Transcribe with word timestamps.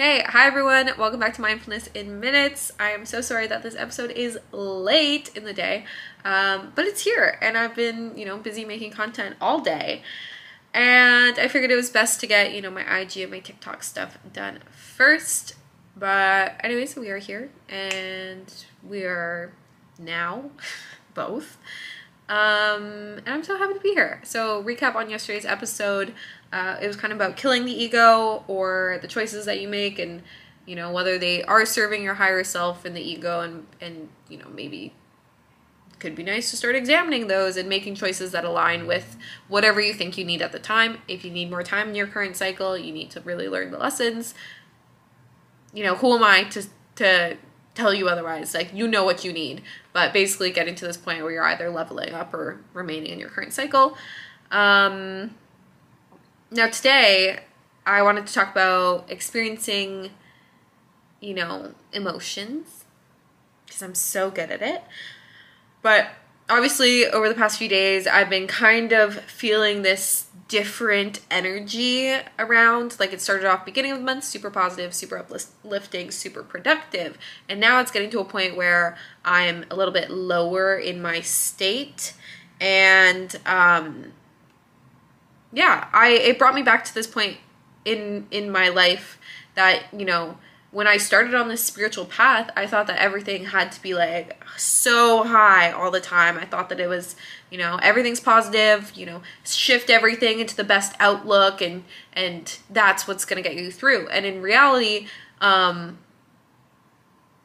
Hey, 0.00 0.22
hi 0.24 0.46
everyone. 0.46 0.88
Welcome 0.96 1.18
back 1.18 1.34
to 1.34 1.40
Mindfulness 1.40 1.88
in 1.88 2.20
Minutes. 2.20 2.70
I 2.78 2.90
am 2.90 3.04
so 3.04 3.20
sorry 3.20 3.48
that 3.48 3.64
this 3.64 3.74
episode 3.74 4.12
is 4.12 4.38
late 4.52 5.32
in 5.34 5.42
the 5.42 5.52
day, 5.52 5.86
um, 6.24 6.70
but 6.76 6.84
it's 6.84 7.02
here, 7.02 7.36
and 7.42 7.58
I've 7.58 7.74
been, 7.74 8.16
you 8.16 8.24
know, 8.24 8.36
busy 8.36 8.64
making 8.64 8.92
content 8.92 9.34
all 9.40 9.58
day. 9.58 10.04
And 10.72 11.36
I 11.36 11.48
figured 11.48 11.72
it 11.72 11.74
was 11.74 11.90
best 11.90 12.20
to 12.20 12.28
get, 12.28 12.54
you 12.54 12.62
know, 12.62 12.70
my 12.70 13.00
IG 13.00 13.16
and 13.16 13.32
my 13.32 13.40
TikTok 13.40 13.82
stuff 13.82 14.18
done 14.32 14.60
first. 14.70 15.54
But, 15.96 16.60
anyways, 16.62 16.94
we 16.94 17.10
are 17.10 17.18
here, 17.18 17.50
and 17.68 18.54
we 18.88 19.02
are 19.02 19.52
now 19.98 20.52
both. 21.14 21.58
Um, 22.28 23.18
and 23.24 23.28
I'm 23.28 23.42
so 23.42 23.56
happy 23.56 23.74
to 23.74 23.80
be 23.80 23.94
here. 23.94 24.20
So, 24.22 24.62
recap 24.62 24.94
on 24.94 25.08
yesterday's 25.08 25.46
episode. 25.46 26.12
Uh, 26.52 26.76
it 26.80 26.86
was 26.86 26.96
kind 26.96 27.12
of 27.12 27.18
about 27.18 27.36
killing 27.36 27.64
the 27.64 27.72
ego 27.72 28.44
or 28.48 28.98
the 29.00 29.08
choices 29.08 29.46
that 29.46 29.60
you 29.60 29.68
make, 29.68 29.98
and 29.98 30.22
you 30.66 30.76
know 30.76 30.92
whether 30.92 31.18
they 31.18 31.42
are 31.44 31.64
serving 31.64 32.02
your 32.02 32.14
higher 32.14 32.44
self 32.44 32.84
and 32.84 32.94
the 32.94 33.00
ego, 33.00 33.40
and 33.40 33.66
and 33.80 34.08
you 34.28 34.36
know 34.36 34.48
maybe 34.54 34.92
could 35.98 36.14
be 36.14 36.22
nice 36.22 36.50
to 36.50 36.56
start 36.56 36.76
examining 36.76 37.26
those 37.26 37.56
and 37.56 37.68
making 37.68 37.94
choices 37.94 38.30
that 38.32 38.44
align 38.44 38.86
with 38.86 39.16
whatever 39.48 39.80
you 39.80 39.92
think 39.92 40.16
you 40.16 40.24
need 40.24 40.42
at 40.42 40.52
the 40.52 40.58
time. 40.58 40.98
If 41.08 41.24
you 41.24 41.30
need 41.30 41.50
more 41.50 41.62
time 41.62 41.88
in 41.88 41.94
your 41.94 42.06
current 42.06 42.36
cycle, 42.36 42.76
you 42.78 42.92
need 42.92 43.10
to 43.12 43.20
really 43.20 43.48
learn 43.48 43.70
the 43.70 43.78
lessons. 43.78 44.34
You 45.72 45.84
know, 45.84 45.96
who 45.96 46.14
am 46.14 46.22
I 46.22 46.44
to 46.44 46.66
to 46.96 47.36
tell 47.78 47.94
you 47.94 48.08
otherwise? 48.08 48.54
Like 48.54 48.74
you 48.74 48.88
know 48.88 49.04
what 49.04 49.24
you 49.24 49.32
need, 49.32 49.62
but 49.92 50.12
basically 50.12 50.50
getting 50.50 50.74
to 50.74 50.86
this 50.86 50.96
point 50.96 51.22
where 51.22 51.32
you're 51.32 51.46
either 51.46 51.70
leveling 51.70 52.12
up 52.12 52.34
or 52.34 52.60
remaining 52.74 53.12
in 53.12 53.18
your 53.18 53.28
current 53.28 53.52
cycle. 53.52 53.96
Um, 54.50 55.34
now 56.50 56.68
today, 56.68 57.40
I 57.86 58.02
wanted 58.02 58.26
to 58.26 58.34
talk 58.34 58.50
about 58.50 59.10
experiencing, 59.10 60.10
you 61.20 61.34
know, 61.34 61.74
emotions 61.92 62.84
because 63.64 63.82
I'm 63.82 63.94
so 63.94 64.30
good 64.30 64.50
at 64.50 64.60
it. 64.60 64.82
But 65.80 66.08
obviously, 66.48 67.06
over 67.06 67.28
the 67.28 67.34
past 67.34 67.58
few 67.58 67.68
days, 67.68 68.06
I've 68.06 68.30
been 68.30 68.46
kind 68.46 68.92
of 68.92 69.14
feeling 69.22 69.82
this 69.82 70.26
different 70.48 71.20
energy 71.30 72.14
around. 72.38 72.98
Like 72.98 73.12
it 73.12 73.20
started 73.20 73.46
off 73.46 73.64
beginning 73.64 73.92
of 73.92 73.98
the 73.98 74.04
month, 74.04 74.24
super 74.24 74.50
positive, 74.50 74.94
super 74.94 75.18
uplifting, 75.18 76.10
super 76.10 76.42
productive. 76.42 77.18
And 77.48 77.60
now 77.60 77.80
it's 77.80 77.90
getting 77.90 78.10
to 78.10 78.20
a 78.20 78.24
point 78.24 78.56
where 78.56 78.96
I'm 79.24 79.66
a 79.70 79.76
little 79.76 79.92
bit 79.92 80.10
lower 80.10 80.76
in 80.76 81.00
my 81.02 81.20
state. 81.20 82.14
And 82.60 83.38
um, 83.44 84.12
yeah, 85.52 85.88
I 85.92 86.08
it 86.10 86.38
brought 86.38 86.54
me 86.54 86.62
back 86.62 86.84
to 86.86 86.94
this 86.94 87.06
point 87.06 87.36
in 87.84 88.26
in 88.30 88.50
my 88.50 88.68
life 88.68 89.18
that, 89.54 89.84
you 89.92 90.06
know, 90.06 90.38
when 90.70 90.86
I 90.86 90.98
started 90.98 91.34
on 91.34 91.48
this 91.48 91.64
spiritual 91.64 92.04
path, 92.04 92.50
I 92.54 92.66
thought 92.66 92.86
that 92.88 92.98
everything 92.98 93.46
had 93.46 93.72
to 93.72 93.82
be 93.82 93.94
like 93.94 94.42
so 94.58 95.24
high 95.24 95.70
all 95.70 95.90
the 95.90 96.00
time. 96.00 96.36
I 96.36 96.44
thought 96.44 96.68
that 96.68 96.78
it 96.78 96.88
was, 96.88 97.16
you 97.50 97.56
know, 97.56 97.78
everything's 97.82 98.20
positive, 98.20 98.92
you 98.94 99.06
know, 99.06 99.22
shift 99.44 99.88
everything 99.88 100.40
into 100.40 100.54
the 100.54 100.64
best 100.64 100.94
outlook 101.00 101.62
and 101.62 101.84
and 102.12 102.58
that's 102.68 103.08
what's 103.08 103.24
going 103.24 103.42
to 103.42 103.48
get 103.48 103.58
you 103.58 103.70
through. 103.70 104.08
And 104.08 104.26
in 104.26 104.42
reality, 104.42 105.06
um 105.40 105.98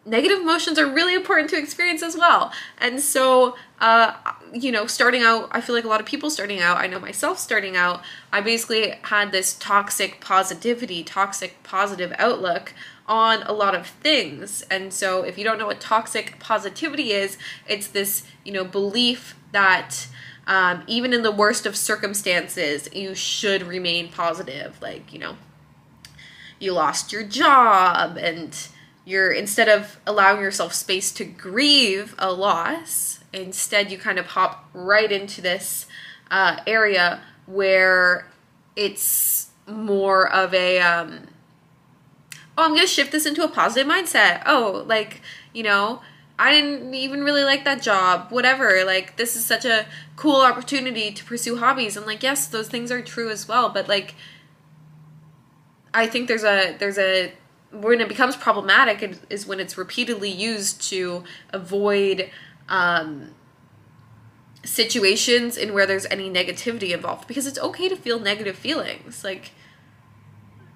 negative 0.05 0.39
emotions 0.39 0.77
are 0.77 0.91
really 0.91 1.13
important 1.13 1.49
to 1.49 1.57
experience 1.57 2.03
as 2.03 2.15
well. 2.17 2.51
And 2.77 2.99
so 2.99 3.55
uh 3.79 4.13
you 4.53 4.71
know, 4.71 4.85
starting 4.85 5.23
out, 5.23 5.49
I 5.51 5.61
feel 5.61 5.73
like 5.73 5.83
a 5.83 5.87
lot 5.87 5.99
of 5.99 6.05
people 6.05 6.29
starting 6.29 6.59
out, 6.59 6.77
I 6.77 6.85
know 6.85 6.99
myself 6.99 7.39
starting 7.39 7.75
out, 7.75 8.03
I 8.31 8.39
basically 8.39 8.91
had 9.01 9.31
this 9.31 9.55
toxic 9.55 10.21
positivity, 10.21 11.03
toxic 11.03 11.63
positive 11.63 12.13
outlook 12.19 12.73
on 13.07 13.43
a 13.43 13.51
lot 13.51 13.75
of 13.75 13.87
things. 13.87 14.61
And 14.69 14.93
so 14.93 15.23
if 15.23 15.37
you 15.37 15.43
don't 15.43 15.57
know 15.57 15.65
what 15.67 15.79
toxic 15.79 16.39
positivity 16.39 17.11
is, 17.11 17.37
it's 17.67 17.87
this, 17.87 18.25
you 18.45 18.53
know, 18.53 18.63
belief 18.63 19.35
that 19.51 20.07
um, 20.47 20.83
even 20.87 21.13
in 21.13 21.23
the 21.23 21.31
worst 21.31 21.65
of 21.65 21.75
circumstances, 21.75 22.89
you 22.93 23.15
should 23.15 23.63
remain 23.63 24.09
positive. 24.09 24.81
Like, 24.81 25.11
you 25.13 25.19
know, 25.19 25.37
you 26.59 26.73
lost 26.73 27.11
your 27.11 27.23
job 27.23 28.17
and 28.17 28.55
you're 29.05 29.31
instead 29.31 29.67
of 29.67 29.99
allowing 30.05 30.41
yourself 30.41 30.73
space 30.73 31.11
to 31.13 31.25
grieve 31.25 32.15
a 32.17 32.31
loss, 32.31 33.19
instead 33.31 33.91
you 33.91 33.97
kind 33.97 34.19
of 34.19 34.27
hop 34.27 34.69
right 34.73 35.11
into 35.11 35.41
this 35.41 35.87
uh, 36.31 36.59
area 36.65 37.21
where 37.45 38.31
it's 38.75 39.49
more 39.67 40.29
of 40.29 40.53
a 40.53 40.79
um, 40.79 41.27
oh, 42.57 42.63
I'm 42.63 42.71
going 42.71 42.81
to 42.81 42.87
shift 42.87 43.11
this 43.11 43.25
into 43.25 43.43
a 43.43 43.47
positive 43.47 43.91
mindset. 43.91 44.43
Oh, 44.45 44.83
like, 44.87 45.21
you 45.53 45.63
know, 45.63 46.01
I 46.37 46.51
didn't 46.51 46.93
even 46.93 47.23
really 47.23 47.43
like 47.43 47.63
that 47.65 47.81
job, 47.81 48.27
whatever. 48.29 48.83
Like, 48.85 49.17
this 49.17 49.35
is 49.35 49.45
such 49.45 49.65
a 49.65 49.85
cool 50.15 50.41
opportunity 50.41 51.11
to 51.11 51.25
pursue 51.25 51.57
hobbies. 51.57 51.97
And, 51.97 52.05
like, 52.05 52.23
yes, 52.23 52.47
those 52.47 52.67
things 52.67 52.91
are 52.91 53.01
true 53.01 53.29
as 53.29 53.47
well. 53.47 53.69
But, 53.69 53.87
like, 53.87 54.15
I 55.93 56.07
think 56.07 56.27
there's 56.27 56.43
a, 56.43 56.75
there's 56.77 56.97
a, 56.97 57.33
when 57.73 57.99
it 57.99 58.07
becomes 58.07 58.35
problematic 58.35 59.19
is 59.29 59.47
when 59.47 59.59
it's 59.59 59.77
repeatedly 59.77 60.29
used 60.29 60.81
to 60.89 61.23
avoid, 61.51 62.29
um, 62.69 63.31
situations 64.63 65.57
in 65.57 65.73
where 65.73 65.85
there's 65.85 66.05
any 66.05 66.29
negativity 66.29 66.93
involved. 66.93 67.27
Because 67.27 67.47
it's 67.47 67.59
okay 67.59 67.89
to 67.89 67.95
feel 67.95 68.19
negative 68.19 68.55
feelings. 68.55 69.23
Like 69.23 69.51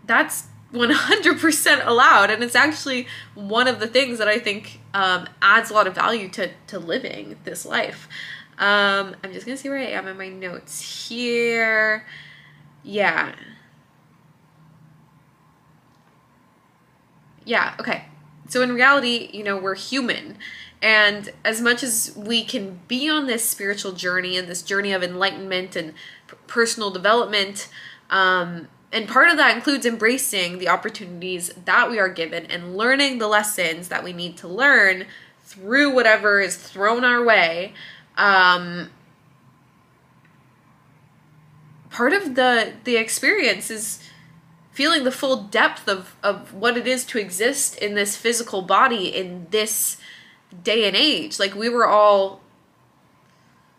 that's 0.06 0.48
100% 0.74 1.86
allowed. 1.86 2.30
And 2.30 2.44
it's 2.44 2.56
actually 2.56 3.08
one 3.36 3.68
of 3.68 3.80
the 3.80 3.88
things 3.88 4.18
that 4.20 4.28
i 4.28 4.40
think 4.40 4.82
um, 4.94 5.28
adds 5.42 5.70
a 5.70 5.74
lot 5.74 5.88
of 5.88 5.96
value 5.96 6.28
to, 6.30 6.52
to 6.68 6.80
living 6.80 7.38
this 7.44 7.66
life. 7.66 8.08
Um, 8.60 9.16
i'm 9.24 9.34
just 9.34 9.46
gonna 9.46 9.58
see 9.58 9.70
where 9.70 9.78
i 9.78 9.84
am 9.84 10.08
in 10.08 10.18
my 10.18 10.30
notes 10.30 11.08
here. 11.08 12.06
Yeah 12.84 13.34
yeah 17.48 17.74
okay 17.80 18.06
so 18.48 18.62
in 18.62 18.72
reality 18.72 19.30
you 19.34 19.44
know 19.44 19.58
we're 19.58 19.76
human 19.76 20.38
and 20.82 21.32
as 21.44 21.60
much 21.60 21.82
as 21.82 22.14
we 22.16 22.44
can 22.44 22.80
be 22.88 23.10
on 23.10 23.26
this 23.26 23.44
spiritual 23.44 23.94
journey 23.94 24.38
and 24.38 24.48
this 24.48 24.62
journey 24.62 24.94
of 24.94 25.02
enlightenment 25.02 25.76
and 25.76 25.94
personal 26.46 26.92
development 26.92 27.70
um, 28.10 28.68
and 28.92 29.08
part 29.08 29.30
of 29.30 29.38
that 29.38 29.56
includes 29.56 29.86
embracing 29.86 30.60
the 30.60 30.70
opportunities 30.70 31.54
that 31.66 31.90
we 31.90 32.00
are 32.00 32.10
given 32.10 32.46
and 32.46 32.78
learning 32.78 33.18
the 33.18 33.28
lessons 33.28 33.90
that 33.90 34.04
we 34.04 34.14
need 34.14 34.38
to 34.38 34.48
learn 34.48 35.06
through 35.44 35.94
whatever 35.94 36.40
is 36.40 36.56
thrown 36.56 37.04
our 37.04 37.24
way. 37.24 37.74
Um, 38.18 38.90
part 41.90 42.14
of 42.14 42.36
the 42.36 42.74
the 42.84 42.96
experience 42.96 43.70
is 43.70 44.02
feeling 44.78 45.04
the 45.06 45.12
full 45.12 45.38
depth 45.38 45.88
of, 45.88 46.16
of 46.22 46.54
what 46.54 46.78
it 46.78 46.86
is 46.86 47.04
to 47.04 47.18
exist 47.18 47.76
in 47.80 47.96
this 47.96 48.16
physical 48.16 48.62
body 48.62 49.08
in 49.08 49.48
this 49.50 49.98
day 50.64 50.88
and 50.88 50.96
age. 50.96 51.40
Like 51.40 51.56
we 51.56 51.68
were 51.68 51.88
all 51.88 52.42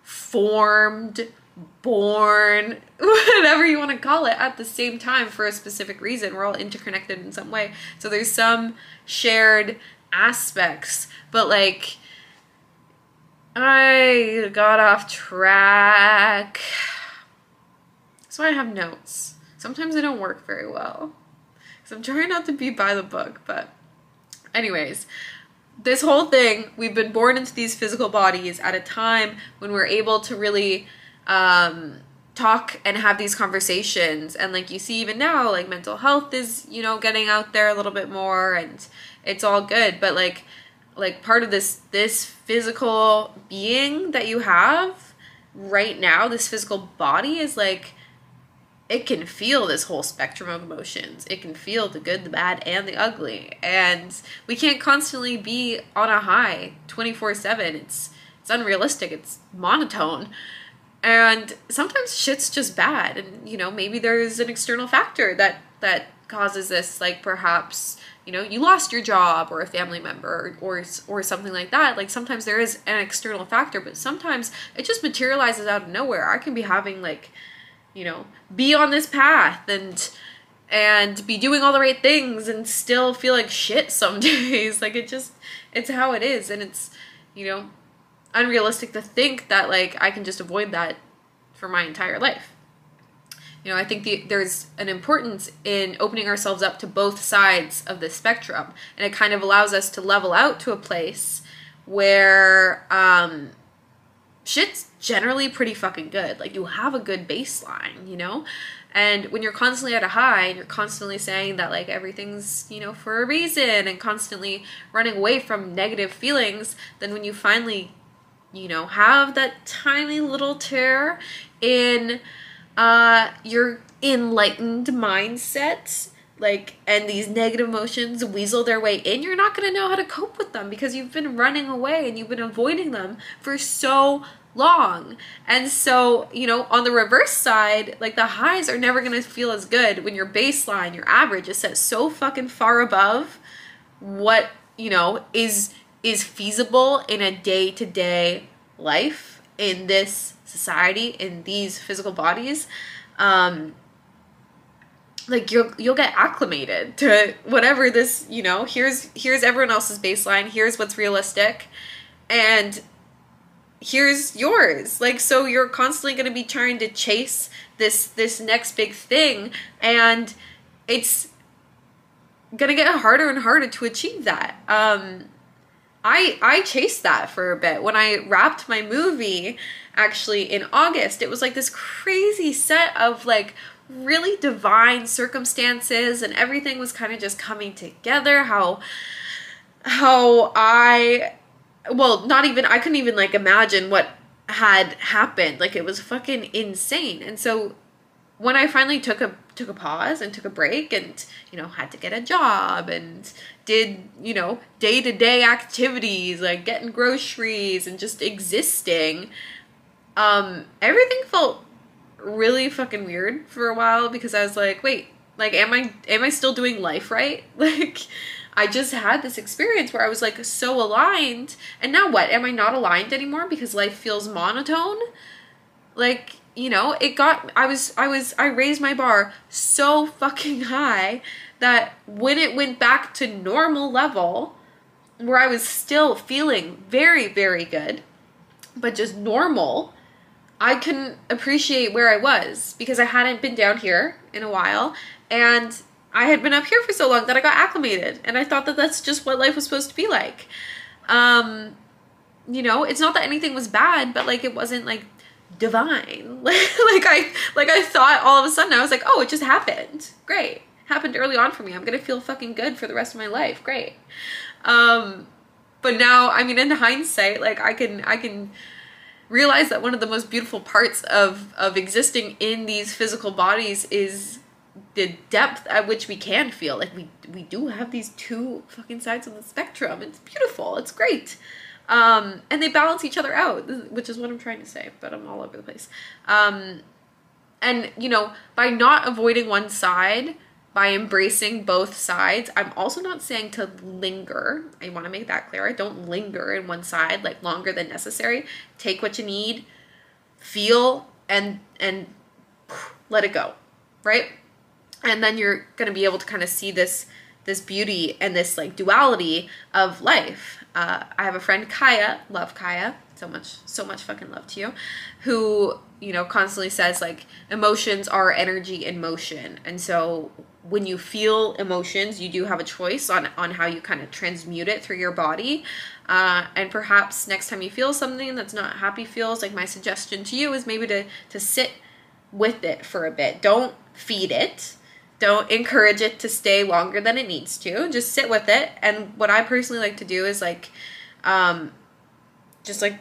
formed 0.03 1.28
born, 1.82 2.78
whatever 2.98 3.64
you 3.64 3.78
want 3.78 3.92
to 3.92 3.97
call 3.97 4.26
it, 4.26 4.34
at 4.41 4.56
the 4.56 4.64
same 4.64 4.98
time 4.98 5.28
for 5.28 5.47
a 5.47 5.53
specific 5.53 6.00
reason. 6.00 6.34
We're 6.34 6.44
all 6.44 6.56
interconnected 6.56 7.20
in 7.20 7.31
some 7.31 7.53
way. 7.53 7.75
So 8.00 8.08
there's 8.08 8.32
some 8.32 8.75
shared 9.04 9.78
aspects, 10.12 11.06
but 11.31 11.48
like, 11.48 11.98
I 13.54 14.50
got 14.53 14.81
off 14.81 15.08
track. 15.08 16.58
Why 18.37 18.48
I 18.48 18.50
have 18.50 18.72
notes. 18.72 19.34
Sometimes 19.58 19.94
they 19.94 20.00
don't 20.00 20.20
work 20.20 20.46
very 20.46 20.70
well. 20.70 21.12
Because 21.76 21.96
I'm 21.96 22.02
trying 22.02 22.28
not 22.28 22.46
to 22.46 22.52
be 22.52 22.70
by 22.70 22.94
the 22.94 23.02
book, 23.02 23.40
but 23.44 23.69
anyways, 24.55 25.06
this 25.82 26.00
whole 26.00 26.26
thing, 26.26 26.70
we've 26.76 26.94
been 26.94 27.12
born 27.12 27.37
into 27.37 27.55
these 27.55 27.75
physical 27.75 28.08
bodies 28.08 28.58
at 28.60 28.75
a 28.75 28.81
time 28.81 29.37
when 29.58 29.72
we're 29.72 29.87
able 29.87 30.20
to 30.20 30.37
really 30.37 30.87
um, 31.26 31.99
talk 32.34 32.81
and 32.84 32.96
have 32.96 33.19
these 33.19 33.34
conversations. 33.34 34.34
And 34.34 34.52
like 34.52 34.70
you 34.70 34.78
see, 34.78 35.00
even 35.00 35.19
now, 35.19 35.50
like 35.50 35.69
mental 35.69 35.99
health 35.99 36.32
is, 36.32 36.66
you 36.70 36.82
know, 36.82 36.99
getting 36.99 37.28
out 37.28 37.52
there 37.52 37.69
a 37.69 37.75
little 37.75 37.93
bit 37.93 38.08
more 38.08 38.55
and 38.55 38.87
it's 39.25 39.44
all 39.44 39.62
good. 39.62 39.99
But 40.00 40.14
like, 40.14 40.44
like 40.96 41.22
part 41.22 41.43
of 41.43 41.50
this, 41.50 41.81
this 41.90 42.25
physical 42.25 43.34
being 43.49 44.12
that 44.12 44.26
you 44.26 44.40
have 44.40 45.14
right 45.55 45.99
now, 45.99 46.28
this 46.28 46.49
physical 46.49 46.90
body 46.96 47.38
is 47.38 47.56
like, 47.56 47.94
it 48.88 49.06
can 49.06 49.26
feel 49.26 49.67
this 49.67 49.85
whole 49.85 50.02
spectrum 50.02 50.49
of 50.49 50.62
emotions. 50.62 51.26
It 51.31 51.43
can 51.43 51.55
feel 51.55 51.88
the 51.88 52.00
good, 52.00 52.25
the 52.25 52.31
bad, 52.31 52.62
and 52.67 52.88
the 52.88 52.96
ugly. 52.96 53.58
And 53.62 54.19
we 54.46 54.56
can't 54.56 54.81
constantly 54.81 55.37
be 55.37 55.81
on 55.94 56.08
a 56.08 56.20
high 56.20 56.73
24 56.87 57.35
7. 57.35 57.76
It's 57.76 58.11
it's 58.40 58.50
unrealistic. 58.50 59.12
It's 59.12 59.38
monotone 59.52 60.31
and 61.02 61.55
sometimes 61.69 62.19
shit's 62.19 62.50
just 62.50 62.76
bad 62.76 63.17
and 63.17 63.49
you 63.49 63.56
know 63.56 63.70
maybe 63.70 63.99
there's 63.99 64.40
an 64.40 64.50
external 64.50 64.87
factor 64.87 65.34
that 65.34 65.58
that 65.81 66.06
causes 66.26 66.69
this 66.69 67.00
like 67.00 67.23
perhaps 67.23 67.99
you 68.26 68.32
know 68.32 68.43
you 68.43 68.61
lost 68.61 68.93
your 68.93 69.00
job 69.00 69.49
or 69.50 69.61
a 69.61 69.67
family 69.67 70.00
member 70.00 70.56
or 70.61 70.84
or 71.06 71.23
something 71.23 71.52
like 71.52 71.70
that 71.70 71.96
like 71.96 72.11
sometimes 72.11 72.44
there 72.44 72.61
is 72.61 72.81
an 72.87 72.99
external 72.99 73.46
factor 73.46 73.81
but 73.81 73.96
sometimes 73.96 74.50
it 74.76 74.84
just 74.84 75.02
materializes 75.02 75.67
out 75.67 75.82
of 75.82 75.88
nowhere 75.88 76.29
i 76.31 76.37
can 76.37 76.52
be 76.52 76.62
having 76.62 77.00
like 77.00 77.31
you 77.98 78.04
know 78.04 78.24
be 78.54 78.74
on 78.74 78.90
this 78.90 79.06
path 79.06 79.68
and 79.68 80.10
and 80.70 81.26
be 81.26 81.36
doing 81.36 81.62
all 81.62 81.72
the 81.72 81.80
right 81.80 82.00
things 82.00 82.46
and 82.46 82.68
still 82.68 83.12
feel 83.12 83.34
like 83.34 83.50
shit 83.50 83.90
some 83.90 84.20
days. 84.30 84.80
Like 84.80 84.94
it 84.94 85.08
just 85.08 85.32
it's 85.72 85.90
how 85.90 86.12
it 86.12 86.22
is. 86.22 86.48
And 86.48 86.62
it's 86.62 86.90
you 87.34 87.46
know 87.46 87.70
unrealistic 88.34 88.92
to 88.92 89.00
think 89.00 89.48
that 89.48 89.70
like 89.70 89.96
i 90.02 90.10
can 90.10 90.22
just 90.22 90.38
avoid 90.38 90.70
that 90.70 90.96
for 91.54 91.68
my 91.68 91.82
entire 91.82 92.18
life. 92.20 92.52
You 93.64 93.72
know, 93.72 93.76
I 93.76 93.84
think 93.84 94.04
the, 94.04 94.24
there's 94.28 94.68
an 94.78 94.88
importance 94.88 95.50
in 95.64 95.96
opening 95.98 96.28
ourselves 96.28 96.62
up 96.62 96.78
to 96.78 96.86
both 96.86 97.20
sides 97.20 97.82
of 97.86 97.98
the 97.98 98.08
spectrum, 98.08 98.72
and 98.96 99.04
it 99.04 99.12
kind 99.12 99.32
of 99.32 99.42
allows 99.42 99.74
us 99.74 99.90
to 99.90 100.00
level 100.00 100.32
out 100.32 100.60
to 100.60 100.72
a 100.72 100.76
place 100.76 101.42
where 101.84 102.86
um, 102.90 103.50
shit's 104.44 104.88
generally 105.00 105.48
pretty 105.48 105.74
fucking 105.74 106.10
good. 106.10 106.38
Like 106.38 106.54
you 106.54 106.66
have 106.66 106.94
a 106.94 106.98
good 106.98 107.28
baseline, 107.28 108.08
you 108.08 108.16
know? 108.16 108.44
And 108.92 109.26
when 109.26 109.42
you're 109.42 109.52
constantly 109.52 109.94
at 109.94 110.02
a 110.02 110.08
high 110.08 110.46
and 110.46 110.56
you're 110.56 110.66
constantly 110.66 111.18
saying 111.18 111.56
that 111.56 111.70
like 111.70 111.88
everything's, 111.88 112.66
you 112.70 112.80
know, 112.80 112.92
for 112.92 113.22
a 113.22 113.26
reason 113.26 113.86
and 113.86 114.00
constantly 114.00 114.64
running 114.92 115.16
away 115.16 115.40
from 115.40 115.74
negative 115.74 116.10
feelings, 116.10 116.74
then 116.98 117.12
when 117.12 117.22
you 117.22 117.32
finally, 117.32 117.92
you 118.52 118.66
know, 118.66 118.86
have 118.86 119.34
that 119.34 119.66
tiny 119.66 120.20
little 120.20 120.54
tear 120.54 121.18
in 121.60 122.20
uh, 122.76 123.30
your 123.44 123.80
enlightened 124.02 124.86
mindset 124.86 126.10
like 126.40 126.76
and 126.86 127.08
these 127.08 127.28
negative 127.28 127.68
emotions 127.68 128.24
weasel 128.24 128.62
their 128.62 128.78
way 128.78 128.98
in 128.98 129.22
you're 129.22 129.34
not 129.34 129.56
going 129.56 129.68
to 129.68 129.74
know 129.74 129.88
how 129.88 129.96
to 129.96 130.04
cope 130.04 130.38
with 130.38 130.52
them 130.52 130.70
because 130.70 130.94
you've 130.94 131.12
been 131.12 131.36
running 131.36 131.68
away 131.68 132.08
and 132.08 132.16
you've 132.16 132.28
been 132.28 132.40
avoiding 132.40 132.92
them 132.92 133.16
for 133.40 133.58
so 133.58 134.22
long. 134.58 135.16
And 135.46 135.69
so 135.69 136.28
you 136.32 136.46
know 136.46 136.64
on 136.64 136.84
the 136.84 136.90
reverse 136.90 137.31
side 137.31 137.96
like 138.00 138.16
the 138.16 138.26
highs 138.26 138.69
are 138.69 138.78
never 138.78 139.00
going 139.00 139.12
to 139.12 139.22
feel 139.22 139.50
as 139.50 139.64
good 139.64 140.05
when 140.05 140.14
your 140.14 140.26
baseline 140.26 140.94
your 140.94 141.08
average 141.08 141.49
is 141.49 141.58
set 141.58 141.76
so 141.78 142.10
fucking 142.10 142.49
far 142.49 142.81
above 142.81 143.38
what 144.00 144.50
you 144.76 144.90
know 144.90 145.25
is 145.32 145.72
is 146.02 146.22
feasible 146.22 146.99
in 147.08 147.22
a 147.22 147.31
day-to-day 147.31 148.49
life 148.78 149.40
in 149.56 149.87
this 149.87 150.34
society 150.44 151.08
in 151.08 151.43
these 151.44 151.78
physical 151.78 152.12
bodies 152.12 152.66
um 153.19 153.75
like 155.28 155.50
you'll 155.50 155.70
you'll 155.78 155.94
get 155.94 156.12
acclimated 156.16 156.96
to 156.96 157.34
whatever 157.44 157.90
this 157.90 158.26
you 158.28 158.43
know 158.43 158.64
here's 158.64 159.10
here's 159.14 159.43
everyone 159.43 159.70
else's 159.70 159.99
baseline 159.99 160.49
here's 160.49 160.78
what's 160.78 160.99
realistic. 160.99 161.69
And 162.31 162.81
here's 163.80 164.34
yours 164.34 165.00
like 165.00 165.20
so 165.20 165.44
you're 165.44 165.69
constantly 165.69 166.14
going 166.14 166.26
to 166.26 166.32
be 166.32 166.42
trying 166.42 166.78
to 166.78 166.88
chase 166.88 167.48
this 167.76 168.08
this 168.08 168.40
next 168.40 168.76
big 168.76 168.92
thing 168.92 169.50
and 169.80 170.34
it's 170.88 171.28
going 172.56 172.69
to 172.69 172.75
get 172.75 172.92
harder 173.00 173.28
and 173.28 173.40
harder 173.40 173.69
to 173.69 173.84
achieve 173.84 174.25
that 174.25 174.56
um 174.69 175.25
i 176.02 176.38
i 176.42 176.60
chased 176.62 177.02
that 177.04 177.30
for 177.30 177.52
a 177.52 177.56
bit 177.56 177.82
when 177.82 177.94
i 177.94 178.16
wrapped 178.26 178.69
my 178.69 178.82
movie 178.82 179.56
actually 179.98 180.44
in 180.44 180.64
August. 180.72 181.20
It 181.20 181.28
was 181.28 181.42
like 181.42 181.54
this 181.54 181.69
crazy 181.69 182.52
set 182.54 182.96
of 182.96 183.26
like 183.26 183.54
really 183.90 184.36
divine 184.36 185.06
circumstances 185.06 186.22
and 186.22 186.32
everything 186.34 186.78
was 186.78 186.92
kind 186.92 187.12
of 187.12 187.19
just 187.19 187.38
coming 187.38 187.74
together 187.74 188.44
how 188.44 188.81
how 189.82 190.52
I 190.54 191.34
well, 191.90 192.26
not 192.26 192.44
even 192.44 192.64
I 192.64 192.78
couldn't 192.78 192.96
even 192.96 193.16
like 193.16 193.34
imagine 193.34 193.90
what 193.90 194.08
had 194.48 194.94
happened. 194.94 195.60
Like 195.60 195.76
it 195.76 195.84
was 195.84 196.00
fucking 196.00 196.50
insane. 196.54 197.22
And 197.22 197.38
so 197.38 197.75
when 198.38 198.56
I 198.56 198.66
finally 198.66 199.00
took 199.00 199.20
a 199.20 199.36
took 199.54 199.69
a 199.69 199.75
pause 199.75 200.20
and 200.20 200.32
took 200.32 200.44
a 200.44 200.50
break 200.50 200.92
and 200.92 201.25
you 201.50 201.58
know 201.58 201.66
had 201.66 201.90
to 201.90 201.96
get 201.96 202.12
a 202.12 202.20
job 202.20 202.88
and 202.88 203.32
did 203.64 204.08
you 204.22 204.32
know 204.32 204.60
day-to-day 204.78 205.42
activities 205.42 206.40
like 206.40 206.64
getting 206.64 206.92
groceries 206.92 207.88
and 207.88 207.98
just 207.98 208.22
existing 208.22 209.28
um, 210.19 210.64
everything 210.82 211.20
felt 211.26 211.64
really 212.19 212.69
fucking 212.69 213.04
weird 213.04 213.46
for 213.46 213.69
a 213.69 213.74
while 213.74 214.08
because 214.08 214.34
I 214.34 214.42
was 214.42 214.56
like, 214.56 214.82
wait, 214.82 215.06
like 215.38 215.54
am 215.54 215.72
I 215.72 215.92
am 216.08 216.24
I 216.24 216.31
still 216.31 216.52
doing 216.52 216.82
life 216.82 217.10
right? 217.10 217.44
Like 217.56 217.98
I 218.58 218.66
just 218.66 218.93
had 218.93 219.22
this 219.22 219.38
experience 219.38 219.93
where 219.93 220.05
I 220.05 220.08
was 220.08 220.20
like 220.20 220.44
so 220.44 220.82
aligned 220.82 221.55
and 221.81 221.93
now 221.93 222.10
what? 222.10 222.28
Am 222.31 222.44
I 222.44 222.50
not 222.50 222.75
aligned 222.75 223.12
anymore 223.12 223.49
because 223.49 223.72
life 223.72 223.94
feels 223.94 224.26
monotone? 224.26 224.99
Like, 225.94 226.38
you 226.56 226.69
know, 226.69 226.96
it 227.00 227.14
got 227.14 227.52
I 227.55 227.69
was 227.69 227.94
I 227.96 228.08
was 228.08 228.34
I 228.37 228.46
raised 228.46 228.81
my 228.81 228.94
bar 228.94 229.32
so 229.49 230.06
fucking 230.08 230.62
high 230.62 231.22
that 231.60 231.93
when 232.08 232.37
it 232.37 232.56
went 232.56 232.81
back 232.81 233.14
to 233.14 233.28
normal 233.28 233.93
level 233.93 234.56
where 235.19 235.38
I 235.38 235.46
was 235.46 235.62
still 235.62 236.16
feeling 236.16 236.82
very 236.88 237.28
very 237.28 237.64
good 237.64 238.02
but 238.76 238.96
just 238.96 239.16
normal 239.16 239.94
I 240.60 240.75
couldn't 240.75 241.16
appreciate 241.31 241.93
where 241.93 242.08
I 242.08 242.16
was 242.16 242.75
because 242.76 242.99
I 242.99 243.05
hadn't 243.05 243.40
been 243.40 243.55
down 243.55 243.78
here 243.78 244.16
in 244.32 244.43
a 244.43 244.50
while 244.50 244.96
and 245.31 245.81
I 246.19 246.25
had 246.25 246.43
been 246.43 246.53
up 246.53 246.67
here 246.67 246.82
for 246.82 246.93
so 246.93 247.09
long 247.09 247.26
that 247.26 247.37
I 247.37 247.41
got 247.41 247.56
acclimated 247.56 248.19
and 248.25 248.37
I 248.37 248.43
thought 248.43 248.67
that 248.67 248.76
that's 248.76 249.00
just 249.00 249.25
what 249.25 249.38
life 249.38 249.55
was 249.55 249.62
supposed 249.62 249.88
to 249.91 249.94
be 249.94 250.09
like. 250.09 250.49
Um, 251.09 251.76
you 252.50 252.61
know, 252.61 252.82
it's 252.82 252.99
not 252.99 253.15
that 253.15 253.23
anything 253.23 253.55
was 253.55 253.69
bad, 253.69 254.12
but 254.15 254.26
like 254.26 254.43
it 254.43 254.53
wasn't 254.53 254.85
like 254.85 255.05
divine. 255.61 256.41
like 256.43 257.06
I 257.06 257.32
like 257.55 257.69
I 257.70 257.85
thought 257.85 258.23
all 258.25 258.37
of 258.37 258.44
a 258.44 258.53
sudden 258.53 258.73
I 258.73 258.82
was 258.82 258.91
like, 258.91 259.05
"Oh, 259.06 259.20
it 259.20 259.29
just 259.29 259.44
happened." 259.44 260.11
Great. 260.26 260.62
Happened 260.87 261.17
early 261.17 261.37
on 261.37 261.53
for 261.53 261.62
me. 261.62 261.73
I'm 261.73 261.85
going 261.85 261.97
to 261.97 262.05
feel 262.05 262.20
fucking 262.20 262.55
good 262.55 262.76
for 262.76 262.88
the 262.88 262.94
rest 262.94 263.15
of 263.15 263.20
my 263.20 263.29
life. 263.29 263.62
Great. 263.62 263.93
Um 264.65 265.29
but 265.82 265.99
now, 265.99 266.31
I 266.31 266.43
mean 266.43 266.59
in 266.59 266.73
hindsight, 266.73 267.41
like 267.41 267.61
I 267.61 267.75
can 267.75 268.03
I 268.05 268.17
can 268.17 268.50
realize 269.29 269.69
that 269.69 269.82
one 269.82 269.94
of 269.94 270.00
the 270.00 270.06
most 270.06 270.31
beautiful 270.31 270.59
parts 270.59 271.05
of 271.05 271.55
of 271.55 271.76
existing 271.76 272.37
in 272.41 272.67
these 272.67 272.93
physical 272.93 273.31
bodies 273.31 273.85
is 273.93 274.41
the 274.94 275.16
depth 275.30 275.66
at 275.66 275.86
which 275.86 276.08
we 276.08 276.16
can 276.16 276.50
feel 276.50 276.78
like 276.78 276.94
we 276.94 277.08
we 277.32 277.42
do 277.42 277.69
have 277.69 277.90
these 277.90 278.10
two 278.10 278.62
fucking 278.69 279.00
sides 279.00 279.26
of 279.26 279.34
the 279.34 279.43
spectrum 279.43 280.03
it's 280.03 280.19
beautiful 280.20 280.76
it's 280.76 280.93
great 280.93 281.36
um, 281.88 282.43
and 282.50 282.62
they 282.62 282.69
balance 282.69 283.05
each 283.05 283.17
other 283.17 283.34
out 283.34 283.91
which 283.91 284.08
is 284.08 284.19
what 284.19 284.31
i'm 284.31 284.38
trying 284.38 284.60
to 284.60 284.67
say 284.67 284.91
but 285.00 285.12
i'm 285.12 285.26
all 285.26 285.43
over 285.43 285.56
the 285.56 285.62
place 285.62 285.88
um, 286.26 286.81
and 287.62 287.91
you 287.98 288.08
know 288.08 288.32
by 288.55 288.69
not 288.69 289.06
avoiding 289.06 289.48
one 289.48 289.69
side 289.69 290.36
by 290.74 290.93
embracing 290.93 291.64
both 291.64 291.96
sides. 291.96 292.50
I'm 292.56 292.72
also 292.76 293.00
not 293.00 293.20
saying 293.20 293.50
to 293.53 293.69
linger. 293.82 294.67
I 294.81 294.91
want 294.91 295.06
to 295.06 295.10
make 295.10 295.26
that 295.26 295.50
clear. 295.50 295.67
I 295.67 295.72
don't 295.72 296.08
linger 296.08 296.55
in 296.55 296.69
one 296.69 296.84
side 296.84 297.24
like 297.24 297.43
longer 297.43 297.72
than 297.72 297.88
necessary. 297.88 298.46
Take 298.79 299.03
what 299.03 299.19
you 299.19 299.24
need, 299.24 299.64
feel 300.36 301.08
and 301.29 301.58
and 301.81 302.06
let 303.10 303.24
it 303.24 303.32
go, 303.32 303.55
right? 304.05 304.26
And 305.05 305.22
then 305.22 305.38
you're 305.38 305.67
going 305.76 305.86
to 305.86 305.93
be 305.93 306.05
able 306.05 306.19
to 306.19 306.26
kind 306.26 306.43
of 306.43 306.48
see 306.48 306.70
this 306.70 307.06
this 307.44 307.60
beauty 307.62 308.14
and 308.20 308.36
this 308.36 308.58
like 308.58 308.76
duality 308.76 309.48
of 309.72 310.02
life. 310.02 310.62
Uh, 310.74 311.05
I 311.17 311.24
have 311.24 311.34
a 311.34 311.40
friend 311.40 311.69
Kaya, 311.69 312.20
love 312.28 312.55
Kaya, 312.55 312.94
so 313.14 313.26
much 313.26 313.56
so 313.64 313.86
much 313.86 314.02
fucking 314.02 314.31
love 314.31 314.46
to 314.48 314.60
you, 314.60 314.72
who 315.20 315.78
you 315.98 316.12
know 316.12 316.24
constantly 316.24 316.69
says 316.69 317.00
like 317.00 317.26
emotions 317.50 318.06
are 318.06 318.31
energy 318.31 318.84
in 318.84 319.00
motion, 319.00 319.60
and 319.64 319.81
so 319.81 320.31
when 320.62 320.84
you 320.86 320.98
feel 320.98 321.55
emotions, 321.55 322.20
you 322.20 322.28
do 322.28 322.44
have 322.44 322.60
a 322.60 322.64
choice 322.64 323.08
on 323.08 323.28
on 323.38 323.52
how 323.52 323.67
you 323.67 323.81
kind 323.81 324.02
of 324.02 324.10
transmute 324.10 324.69
it 324.69 324.82
through 324.84 324.96
your 324.96 325.12
body. 325.12 325.64
Uh, 326.06 326.46
and 326.55 326.70
perhaps 326.70 327.26
next 327.26 327.48
time 327.48 327.62
you 327.62 327.70
feel 327.70 327.93
something 327.94 328.34
that's 328.34 328.55
not 328.55 328.76
happy 328.76 329.05
feels, 329.05 329.40
like 329.40 329.55
my 329.55 329.64
suggestion 329.64 330.22
to 330.24 330.36
you 330.36 330.52
is 330.52 330.67
maybe 330.67 330.86
to 330.86 331.05
to 331.31 331.40
sit 331.40 331.72
with 332.31 332.62
it 332.62 332.84
for 332.84 333.06
a 333.06 333.10
bit. 333.10 333.40
Don't 333.40 333.74
feed 333.94 334.31
it. 334.31 334.74
Don't 335.19 335.51
encourage 335.51 336.01
it 336.01 336.19
to 336.20 336.29
stay 336.29 336.63
longer 336.63 337.01
than 337.01 337.19
it 337.19 337.27
needs 337.27 337.58
to. 337.58 337.91
Just 337.91 338.13
sit 338.13 338.31
with 338.31 338.48
it. 338.48 338.70
And 338.82 339.17
what 339.17 339.31
I 339.31 339.43
personally 339.43 339.81
like 339.81 339.96
to 339.98 340.05
do 340.05 340.25
is 340.25 340.41
like, 340.41 340.70
um, 341.25 341.72
just 342.63 342.82
like 342.82 343.01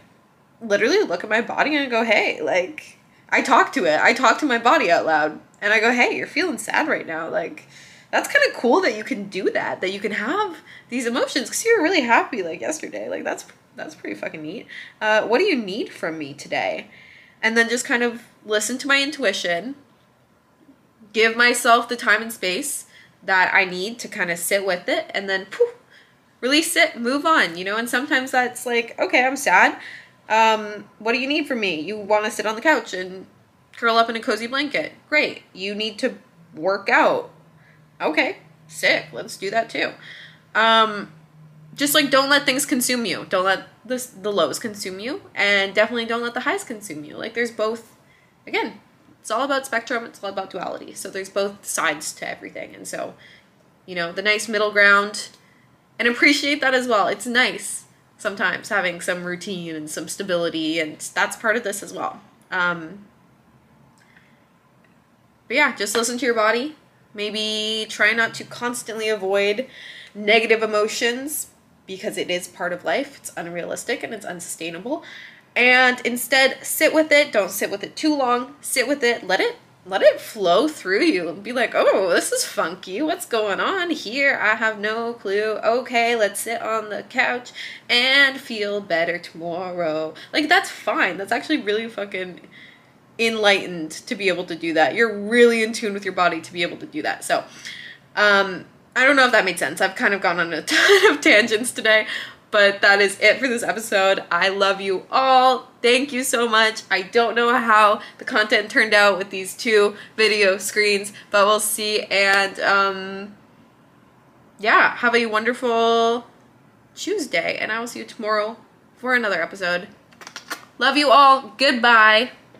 literally 0.61 1.03
look 1.03 1.23
at 1.23 1.29
my 1.29 1.41
body 1.41 1.75
and 1.75 1.91
go, 1.91 2.03
hey, 2.03 2.41
like 2.41 2.97
I 3.29 3.41
talk 3.41 3.73
to 3.73 3.85
it. 3.85 3.99
I 3.99 4.13
talk 4.13 4.39
to 4.39 4.45
my 4.45 4.57
body 4.57 4.89
out 4.89 5.05
loud 5.05 5.39
and 5.61 5.73
I 5.73 5.79
go, 5.79 5.91
hey, 5.91 6.15
you're 6.15 6.27
feeling 6.27 6.57
sad 6.57 6.87
right 6.87 7.05
now. 7.05 7.29
Like, 7.29 7.67
that's 8.09 8.31
kind 8.31 8.49
of 8.49 8.59
cool 8.59 8.81
that 8.81 8.95
you 8.95 9.03
can 9.03 9.27
do 9.27 9.49
that, 9.51 9.81
that 9.81 9.91
you 9.91 9.99
can 9.99 10.13
have 10.13 10.57
these 10.89 11.05
emotions 11.05 11.49
because 11.49 11.65
you 11.65 11.75
were 11.77 11.83
really 11.83 12.01
happy 12.01 12.41
like 12.41 12.61
yesterday. 12.61 13.09
Like, 13.09 13.23
that's 13.23 13.45
that's 13.75 13.95
pretty 13.95 14.15
fucking 14.15 14.41
neat. 14.41 14.65
Uh, 14.99 15.27
what 15.27 15.37
do 15.37 15.43
you 15.43 15.55
need 15.55 15.89
from 15.89 16.17
me 16.17 16.33
today? 16.33 16.87
And 17.41 17.55
then 17.55 17.69
just 17.69 17.85
kind 17.85 18.01
of 18.01 18.23
listen 18.45 18.77
to 18.79 18.87
my 18.87 19.01
intuition, 19.01 19.75
give 21.13 21.35
myself 21.35 21.89
the 21.89 21.95
time 21.95 22.21
and 22.21 22.31
space 22.31 22.85
that 23.23 23.53
I 23.53 23.65
need 23.65 23.99
to 23.99 24.07
kind 24.07 24.31
of 24.31 24.37
sit 24.37 24.65
with 24.65 24.87
it 24.87 25.09
and 25.13 25.29
then 25.29 25.45
poof, 25.45 25.75
release 26.41 26.75
it, 26.75 26.99
move 26.99 27.25
on, 27.25 27.57
you 27.57 27.65
know? 27.65 27.77
And 27.77 27.89
sometimes 27.89 28.31
that's 28.31 28.65
like, 28.65 28.99
okay, 28.99 29.25
I'm 29.25 29.35
sad. 29.35 29.79
Um, 30.29 30.89
what 30.99 31.13
do 31.13 31.19
you 31.19 31.27
need 31.27 31.47
from 31.47 31.59
me? 31.59 31.79
You 31.79 31.97
want 31.97 32.25
to 32.25 32.31
sit 32.31 32.45
on 32.45 32.55
the 32.55 32.61
couch 32.61 32.93
and 32.93 33.25
curl 33.75 33.97
up 33.97 34.09
in 34.09 34.15
a 34.15 34.19
cozy 34.19 34.47
blanket. 34.47 34.93
Great. 35.09 35.43
You 35.53 35.73
need 35.73 35.99
to 35.99 36.15
work 36.53 36.89
out. 36.89 37.31
Okay, 38.01 38.37
sick. 38.67 39.07
Let's 39.13 39.37
do 39.37 39.49
that 39.49 39.69
too. 39.69 39.91
Um, 40.53 41.11
just 41.75 41.93
like 41.93 42.09
don't 42.09 42.29
let 42.29 42.45
things 42.45 42.65
consume 42.65 43.05
you. 43.05 43.25
Don't 43.29 43.45
let 43.45 43.67
the 43.85 44.05
the 44.21 44.31
lows 44.31 44.59
consume 44.59 44.99
you, 44.99 45.21
and 45.35 45.73
definitely 45.73 46.05
don't 46.05 46.21
let 46.21 46.33
the 46.33 46.41
highs 46.41 46.63
consume 46.63 47.03
you. 47.03 47.15
Like 47.15 47.33
there's 47.33 47.51
both. 47.51 47.95
Again, 48.45 48.79
it's 49.27 49.31
all 49.33 49.43
about 49.43 49.65
spectrum. 49.65 50.05
It's 50.05 50.23
all 50.23 50.29
about 50.29 50.51
duality. 50.51 50.93
So 50.93 51.09
there's 51.09 51.27
both 51.27 51.65
sides 51.65 52.13
to 52.13 52.29
everything, 52.29 52.73
and 52.73 52.87
so 52.87 53.13
you 53.85 53.93
know 53.93 54.13
the 54.13 54.21
nice 54.21 54.47
middle 54.47 54.71
ground, 54.71 55.27
and 55.99 56.07
appreciate 56.07 56.61
that 56.61 56.73
as 56.73 56.87
well. 56.87 57.09
It's 57.09 57.27
nice 57.27 57.83
sometimes 58.17 58.69
having 58.69 59.01
some 59.01 59.25
routine 59.25 59.75
and 59.75 59.89
some 59.89 60.07
stability, 60.07 60.79
and 60.79 60.99
that's 61.13 61.35
part 61.35 61.57
of 61.57 61.65
this 61.65 61.83
as 61.83 61.91
well. 61.91 62.21
Um, 62.51 63.03
but 65.49 65.57
yeah, 65.57 65.75
just 65.75 65.93
listen 65.93 66.17
to 66.19 66.25
your 66.25 66.33
body. 66.33 66.77
Maybe 67.13 67.85
try 67.89 68.13
not 68.13 68.33
to 68.35 68.45
constantly 68.45 69.09
avoid 69.09 69.67
negative 70.15 70.63
emotions 70.63 71.47
because 71.85 72.17
it 72.17 72.31
is 72.31 72.47
part 72.47 72.71
of 72.71 72.85
life. 72.85 73.17
It's 73.17 73.33
unrealistic 73.35 74.03
and 74.03 74.13
it's 74.13 74.25
unsustainable. 74.25 75.03
And 75.57 75.99
instead, 76.05 76.63
sit 76.63 76.93
with 76.93 77.11
it. 77.11 77.31
Don't 77.31 77.49
sit 77.49 77.71
with 77.71 77.83
it 77.83 77.95
too 77.95 78.15
long. 78.15 78.55
Sit 78.61 78.87
with 78.87 79.03
it. 79.03 79.25
Let 79.25 79.39
it 79.39 79.57
let 79.87 80.01
it 80.01 80.19
flow 80.19 80.67
through 80.67 81.03
you 81.03 81.29
and 81.29 81.41
be 81.41 81.53
like, 81.53 81.71
oh, 81.73 82.09
this 82.09 82.31
is 82.33 82.43
funky. 82.43 83.01
What's 83.01 83.25
going 83.25 83.61
on 83.61 83.89
here? 83.89 84.37
I 84.37 84.55
have 84.55 84.79
no 84.79 85.13
clue. 85.13 85.57
Okay, 85.63 86.15
let's 86.15 86.41
sit 86.41 86.61
on 86.61 86.89
the 86.89 87.03
couch 87.03 87.53
and 87.89 88.39
feel 88.39 88.81
better 88.81 89.17
tomorrow. 89.17 90.13
Like, 90.33 90.49
that's 90.49 90.69
fine. 90.69 91.17
That's 91.17 91.31
actually 91.31 91.61
really 91.61 91.87
fucking 91.87 92.41
enlightened 93.17 93.91
to 93.91 94.13
be 94.13 94.27
able 94.27 94.43
to 94.45 94.55
do 94.55 94.73
that. 94.73 94.93
You're 94.93 95.17
really 95.17 95.63
in 95.63 95.71
tune 95.71 95.93
with 95.93 96.03
your 96.03 96.13
body 96.13 96.41
to 96.41 96.53
be 96.53 96.63
able 96.63 96.77
to 96.77 96.85
do 96.85 97.01
that. 97.03 97.23
So, 97.23 97.45
um, 98.17 98.65
I 98.93 99.05
don't 99.05 99.15
know 99.15 99.25
if 99.25 99.31
that 99.31 99.45
made 99.45 99.57
sense. 99.57 99.79
I've 99.79 99.95
kind 99.95 100.13
of 100.13 100.21
gone 100.21 100.39
on 100.39 100.51
a 100.51 100.61
ton 100.63 101.11
of 101.11 101.21
tangents 101.21 101.71
today, 101.71 102.07
but 102.51 102.81
that 102.81 103.01
is 103.01 103.19
it 103.19 103.39
for 103.39 103.47
this 103.47 103.63
episode. 103.63 104.23
I 104.31 104.49
love 104.49 104.81
you 104.81 105.05
all. 105.11 105.69
Thank 105.81 106.11
you 106.13 106.23
so 106.23 106.47
much. 106.47 106.83
I 106.89 107.01
don't 107.01 107.35
know 107.35 107.55
how 107.57 108.01
the 108.17 108.25
content 108.25 108.71
turned 108.71 108.93
out 108.93 109.17
with 109.17 109.29
these 109.29 109.55
two 109.55 109.95
video 110.15 110.57
screens, 110.57 111.13
but 111.31 111.45
we'll 111.45 111.59
see. 111.59 112.01
And 112.03 112.59
um, 112.59 113.35
yeah, 114.59 114.95
have 114.97 115.15
a 115.15 115.25
wonderful 115.25 116.25
Tuesday, 116.95 117.57
and 117.57 117.71
I 117.71 117.79
will 117.79 117.87
see 117.87 117.99
you 117.99 118.05
tomorrow 118.05 118.57
for 118.95 119.13
another 119.13 119.41
episode. 119.41 119.87
Love 120.79 120.97
you 120.97 121.09
all. 121.09 121.53
Goodbye. 121.57 122.31